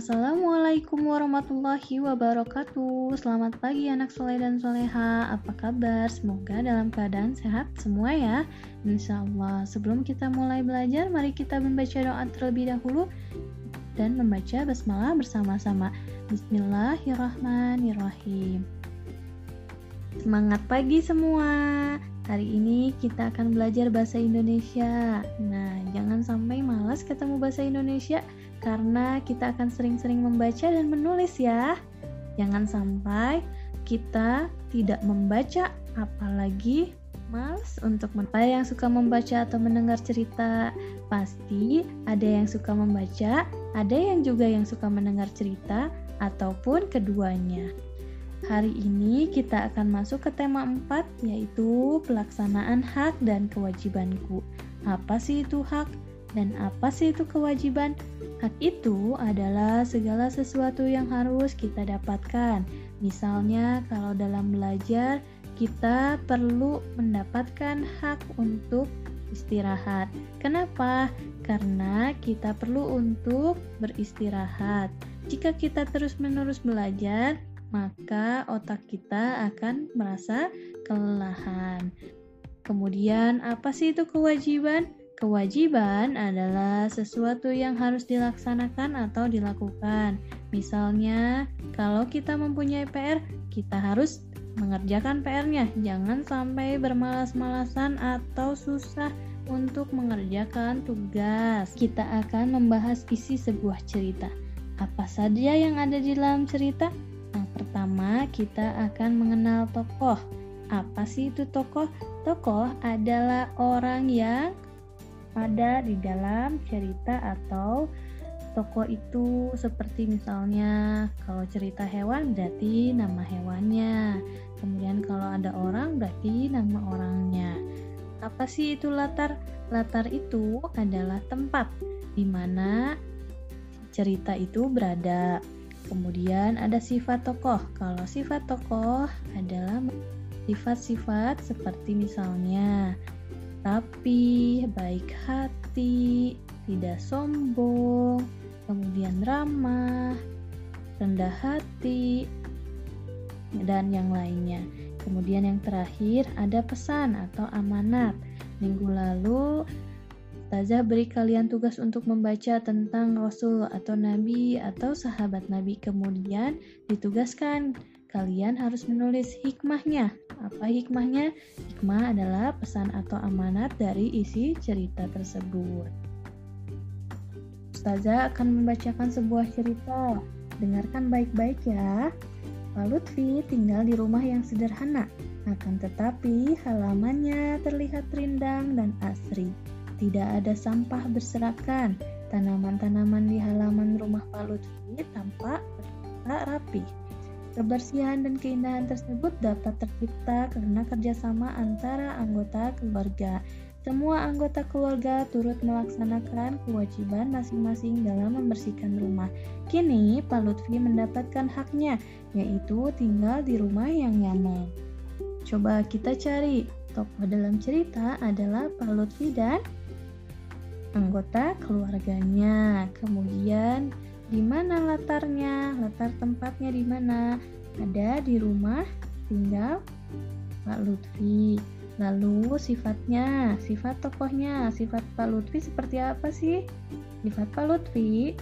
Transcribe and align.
Assalamualaikum 0.00 1.12
warahmatullahi 1.12 2.00
wabarakatuh. 2.00 3.20
Selamat 3.20 3.60
pagi 3.60 3.92
anak 3.92 4.08
soleh 4.08 4.40
dan 4.40 4.56
soleha. 4.56 5.28
Apa 5.28 5.52
kabar? 5.60 6.08
Semoga 6.08 6.64
dalam 6.64 6.88
keadaan 6.88 7.36
sehat 7.36 7.68
semua 7.76 8.16
ya. 8.16 8.48
Insya 8.88 9.20
Allah 9.20 9.68
Sebelum 9.68 10.00
kita 10.00 10.32
mulai 10.32 10.64
belajar 10.64 11.12
Mari 11.12 11.36
kita 11.36 11.60
membaca 11.60 12.00
doa 12.00 12.24
terlebih 12.32 12.72
dahulu 12.72 13.12
Dan 13.92 14.16
membaca 14.16 14.64
basmalah 14.64 15.12
bersama-sama. 15.20 15.92
Bismillahirrahmanirrahim. 16.32 18.64
Semangat 20.16 20.64
pagi 20.64 21.04
semua 21.04 21.44
Hari 22.28 22.44
ini 22.44 22.92
kita 23.00 23.32
akan 23.32 23.56
belajar 23.56 23.88
bahasa 23.88 24.20
Indonesia. 24.20 25.24
Nah 25.40 25.80
jangan 25.96 26.20
sampai 26.20 26.60
malas 26.60 27.00
ketemu 27.00 27.40
bahasa 27.40 27.64
Indonesia 27.64 28.20
karena 28.60 29.24
kita 29.24 29.56
akan 29.56 29.72
sering-sering 29.72 30.20
membaca 30.20 30.68
dan 30.68 30.92
menulis 30.92 31.40
ya. 31.40 31.80
Jangan 32.36 32.68
sampai 32.68 33.40
kita 33.88 34.52
tidak 34.68 35.00
membaca 35.02 35.72
apalagi 35.96 36.92
males 37.30 37.78
untuk 37.82 38.10
ada 38.14 38.42
yang 38.42 38.66
suka 38.66 38.86
membaca 38.90 39.46
atau 39.48 39.58
mendengar 39.58 39.96
cerita? 39.98 40.74
Pasti 41.08 41.82
ada 42.06 42.26
yang 42.26 42.46
suka 42.46 42.76
membaca 42.76 43.48
ada 43.74 43.96
yang 43.96 44.22
juga 44.22 44.44
yang 44.44 44.66
suka 44.66 44.86
mendengar 44.90 45.26
cerita 45.32 45.88
ataupun 46.20 46.86
keduanya 46.92 47.72
hari 48.48 48.72
ini 48.78 49.28
kita 49.28 49.72
akan 49.72 49.90
masuk 49.90 50.24
ke 50.24 50.30
tema 50.32 50.64
4 50.64 51.26
yaitu 51.26 52.00
pelaksanaan 52.08 52.80
hak 52.80 53.12
dan 53.24 53.50
kewajibanku 53.52 54.40
apa 54.88 55.20
sih 55.20 55.44
itu 55.44 55.60
hak 55.66 55.90
dan 56.32 56.54
apa 56.56 56.88
sih 56.88 57.12
itu 57.12 57.26
kewajiban 57.26 57.92
Hak 58.40 58.56
itu 58.64 59.20
adalah 59.20 59.84
segala 59.84 60.32
sesuatu 60.32 60.88
yang 60.88 61.12
harus 61.12 61.52
kita 61.52 61.84
dapatkan. 61.84 62.64
Misalnya, 63.04 63.84
kalau 63.92 64.16
dalam 64.16 64.56
belajar, 64.56 65.20
kita 65.60 66.16
perlu 66.24 66.80
mendapatkan 66.96 67.84
hak 68.00 68.16
untuk 68.40 68.88
istirahat. 69.28 70.08
Kenapa? 70.40 71.12
Karena 71.44 72.16
kita 72.24 72.56
perlu 72.56 72.96
untuk 72.96 73.60
beristirahat. 73.76 74.88
Jika 75.28 75.52
kita 75.52 75.84
terus-menerus 75.92 76.64
belajar, 76.64 77.36
maka 77.70 78.46
otak 78.50 78.82
kita 78.90 79.50
akan 79.50 79.90
merasa 79.94 80.50
kelelahan. 80.86 81.90
Kemudian, 82.66 83.42
apa 83.42 83.74
sih 83.74 83.90
itu 83.90 84.06
kewajiban? 84.06 84.90
Kewajiban 85.20 86.16
adalah 86.16 86.88
sesuatu 86.88 87.52
yang 87.52 87.76
harus 87.76 88.08
dilaksanakan 88.08 88.96
atau 88.96 89.28
dilakukan. 89.28 90.16
Misalnya, 90.48 91.44
kalau 91.76 92.08
kita 92.08 92.40
mempunyai 92.40 92.88
PR, 92.88 93.20
kita 93.52 93.76
harus 93.76 94.24
mengerjakan 94.56 95.20
PR-nya. 95.20 95.68
Jangan 95.84 96.24
sampai 96.24 96.80
bermalas-malasan 96.80 98.00
atau 98.00 98.56
susah 98.56 99.12
untuk 99.50 99.92
mengerjakan 99.92 100.80
tugas. 100.88 101.76
Kita 101.76 102.02
akan 102.24 102.56
membahas 102.56 103.04
isi 103.12 103.36
sebuah 103.36 103.76
cerita. 103.84 104.32
Apa 104.80 105.04
saja 105.04 105.52
yang 105.52 105.76
ada 105.76 106.00
di 106.00 106.16
dalam 106.16 106.48
cerita? 106.48 106.88
Pertama, 107.60 108.24
kita 108.32 108.72
akan 108.88 109.20
mengenal 109.20 109.68
tokoh. 109.68 110.16
Apa 110.72 111.04
sih 111.04 111.28
itu 111.28 111.44
tokoh? 111.44 111.92
Tokoh 112.24 112.72
adalah 112.80 113.52
orang 113.60 114.08
yang 114.08 114.56
ada 115.36 115.84
di 115.84 115.92
dalam 116.00 116.56
cerita 116.64 117.20
atau 117.20 117.84
tokoh 118.56 118.88
itu. 118.88 119.52
Seperti 119.60 120.08
misalnya 120.08 121.04
kalau 121.28 121.44
cerita 121.52 121.84
hewan 121.84 122.32
berarti 122.32 122.96
nama 122.96 123.20
hewannya. 123.28 124.16
Kemudian 124.64 125.04
kalau 125.04 125.28
ada 125.36 125.52
orang 125.52 126.00
berarti 126.00 126.48
nama 126.48 126.80
orangnya. 126.96 127.60
Apa 128.24 128.48
sih 128.48 128.80
itu 128.80 128.88
latar? 128.88 129.36
Latar 129.68 130.08
itu 130.08 130.64
adalah 130.80 131.20
tempat 131.28 131.68
di 132.16 132.24
mana 132.24 132.96
cerita 133.92 134.32
itu 134.32 134.64
berada 134.72 135.44
kemudian 135.90 136.54
ada 136.54 136.78
sifat 136.78 137.26
tokoh 137.26 137.58
kalau 137.74 138.06
sifat 138.06 138.46
tokoh 138.46 139.10
adalah 139.34 139.82
sifat-sifat 140.46 141.42
seperti 141.42 141.98
misalnya 141.98 142.94
rapi, 143.60 144.64
baik 144.72 145.12
hati, 145.28 146.34
tidak 146.64 146.96
sombong, 146.96 148.24
kemudian 148.64 149.20
ramah, 149.28 150.16
rendah 150.96 151.32
hati, 151.44 152.24
dan 153.68 153.92
yang 153.92 154.08
lainnya. 154.08 154.62
Kemudian 155.00 155.48
yang 155.48 155.60
terakhir 155.64 156.28
ada 156.36 156.60
pesan 156.60 157.16
atau 157.16 157.48
amanat. 157.56 158.12
Minggu 158.60 158.84
lalu 158.84 159.64
Ustazah 160.50 160.82
beri 160.82 161.06
kalian 161.06 161.46
tugas 161.46 161.78
untuk 161.78 162.10
membaca 162.10 162.58
tentang 162.58 163.14
Rasul 163.14 163.70
atau 163.70 163.94
Nabi 163.94 164.58
atau 164.58 164.98
sahabat 164.98 165.46
Nabi. 165.46 165.78
Kemudian 165.78 166.58
ditugaskan 166.90 167.78
kalian 168.10 168.58
harus 168.58 168.82
menulis 168.90 169.38
hikmahnya. 169.46 170.10
Apa 170.42 170.66
hikmahnya? 170.66 171.30
Hikmah 171.54 172.02
adalah 172.10 172.50
pesan 172.58 172.90
atau 172.98 173.22
amanat 173.22 173.70
dari 173.78 174.10
isi 174.10 174.58
cerita 174.58 175.06
tersebut. 175.14 175.86
Ustazah 177.70 178.34
akan 178.34 178.50
membacakan 178.50 179.06
sebuah 179.06 179.46
cerita. 179.54 180.18
Dengarkan 180.58 181.14
baik-baik 181.14 181.62
ya. 181.62 182.10
Pak 182.74 182.90
Lutfi 182.90 183.46
tinggal 183.46 183.86
di 183.86 183.94
rumah 183.94 184.26
yang 184.26 184.42
sederhana, 184.42 185.06
akan 185.46 185.78
tetapi 185.78 186.58
halamannya 186.66 187.62
terlihat 187.62 188.02
rindang 188.10 188.74
dan 188.74 188.90
asri. 189.06 189.54
Tidak 190.00 190.40
ada 190.40 190.56
sampah 190.56 191.04
berserakan. 191.12 192.00
Tanaman-tanaman 192.32 193.28
di 193.28 193.36
halaman 193.36 194.00
rumah 194.00 194.24
Pak 194.32 194.48
Lutfi 194.48 195.04
tampak 195.12 195.60
rapi. 196.24 196.80
Kebersihan 197.52 198.22
dan 198.24 198.38
keindahan 198.38 198.86
tersebut 198.86 199.34
dapat 199.44 199.76
tercipta 199.76 200.48
karena 200.54 200.86
kerjasama 200.88 201.52
antara 201.58 202.16
anggota 202.16 202.72
keluarga. 202.80 203.44
Semua 203.80 204.28
anggota 204.28 204.60
keluarga 204.68 205.24
turut 205.32 205.56
melaksanakan 205.64 206.60
kewajiban 206.68 207.32
masing-masing 207.32 208.04
dalam 208.04 208.36
membersihkan 208.36 209.00
rumah. 209.00 209.28
Kini, 209.72 210.20
Pak 210.20 210.46
Lutfi 210.46 210.76
mendapatkan 210.76 211.48
haknya, 211.48 211.96
yaitu 212.36 212.92
tinggal 213.00 213.40
di 213.40 213.56
rumah 213.56 213.88
yang 213.88 214.20
nyaman. 214.20 214.68
Coba 215.48 215.80
kita 215.82 216.12
cari, 216.12 216.68
tokoh 216.92 217.24
dalam 217.24 217.56
cerita 217.56 218.20
adalah 218.20 218.68
Pak 218.76 218.90
Lutfi 218.92 219.32
dan 219.32 219.64
anggota 220.94 221.54
keluarganya. 221.62 222.86
Kemudian, 222.98 223.94
di 224.30 224.42
mana 224.42 224.82
latarnya? 224.94 225.74
Latar 225.78 226.10
tempatnya 226.18 226.70
di 226.70 226.84
mana? 226.86 227.38
Ada 227.78 228.22
di 228.22 228.38
rumah 228.38 228.82
tinggal 229.30 229.82
Pak 230.66 230.78
Lutfi. 230.82 231.58
Lalu 232.00 232.56
sifatnya, 232.56 233.60
sifat 233.60 234.00
tokohnya, 234.00 234.72
sifat 234.72 235.04
Pak 235.14 235.28
Lutfi 235.28 235.60
seperti 235.60 236.00
apa 236.00 236.32
sih? 236.32 236.64
Sifat 237.20 237.52
Pak 237.52 237.64
Lutfi 237.68 238.32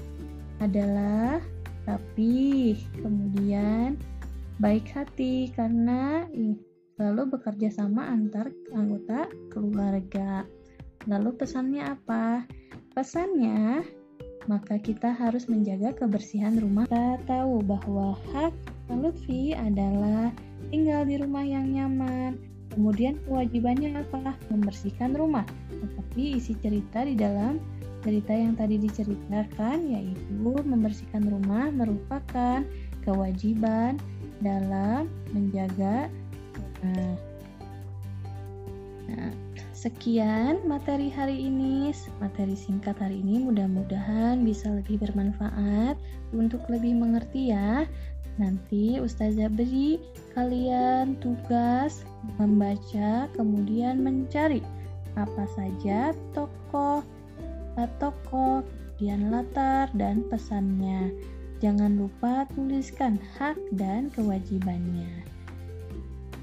adalah 0.62 1.42
rapi, 1.88 2.78
kemudian 3.02 3.98
baik 4.62 4.90
hati 4.94 5.50
karena 5.54 6.26
lalu 6.98 7.38
bekerja 7.38 7.70
sama 7.70 8.10
antar 8.10 8.50
anggota 8.74 9.30
keluarga. 9.50 10.46
Lalu 11.06 11.30
pesannya 11.38 11.94
apa? 11.94 12.42
Pesannya 12.96 13.86
maka 14.48 14.80
kita 14.80 15.12
harus 15.12 15.44
menjaga 15.46 15.92
kebersihan 15.92 16.56
rumah. 16.56 16.88
Kita 16.88 17.20
tahu 17.28 17.60
bahwa 17.60 18.16
hak 18.32 18.50
Lutfi 18.88 19.52
adalah 19.52 20.32
tinggal 20.72 21.04
di 21.04 21.20
rumah 21.20 21.44
yang 21.44 21.68
nyaman. 21.68 22.40
Kemudian 22.72 23.20
kewajibannya 23.28 24.00
apa? 24.00 24.32
Membersihkan 24.48 25.12
rumah. 25.12 25.44
Seperti 25.68 26.40
isi 26.40 26.56
cerita 26.58 27.04
di 27.04 27.12
dalam 27.12 27.60
cerita 28.00 28.32
yang 28.32 28.56
tadi 28.56 28.80
diceritakan 28.80 29.90
yaitu 29.90 30.54
membersihkan 30.64 31.28
rumah 31.28 31.68
merupakan 31.68 32.64
kewajiban 33.04 34.00
dalam 34.40 35.12
menjaga 35.36 36.08
rumah. 36.80 37.18
Nah, 39.08 39.32
Sekian 39.78 40.58
materi 40.66 41.06
hari 41.06 41.38
ini, 41.46 41.94
materi 42.18 42.58
singkat 42.58 42.98
hari 42.98 43.22
ini 43.22 43.46
mudah-mudahan 43.46 44.42
bisa 44.42 44.74
lebih 44.74 44.98
bermanfaat 44.98 45.94
untuk 46.34 46.66
lebih 46.66 46.98
mengerti 46.98 47.54
ya. 47.54 47.86
Nanti 48.42 48.98
Ustazah 48.98 49.46
beri 49.46 50.02
kalian 50.34 51.14
tugas 51.22 52.02
membaca 52.42 53.30
kemudian 53.38 54.02
mencari 54.02 54.66
apa 55.14 55.46
saja 55.54 56.10
tokoh, 56.34 57.06
tokoh, 58.02 58.66
kemudian 58.98 59.30
latar 59.30 59.86
dan 59.94 60.26
pesannya. 60.26 61.14
Jangan 61.62 62.02
lupa 62.02 62.50
tuliskan 62.50 63.14
hak 63.38 63.54
dan 63.78 64.10
kewajibannya. 64.10 65.37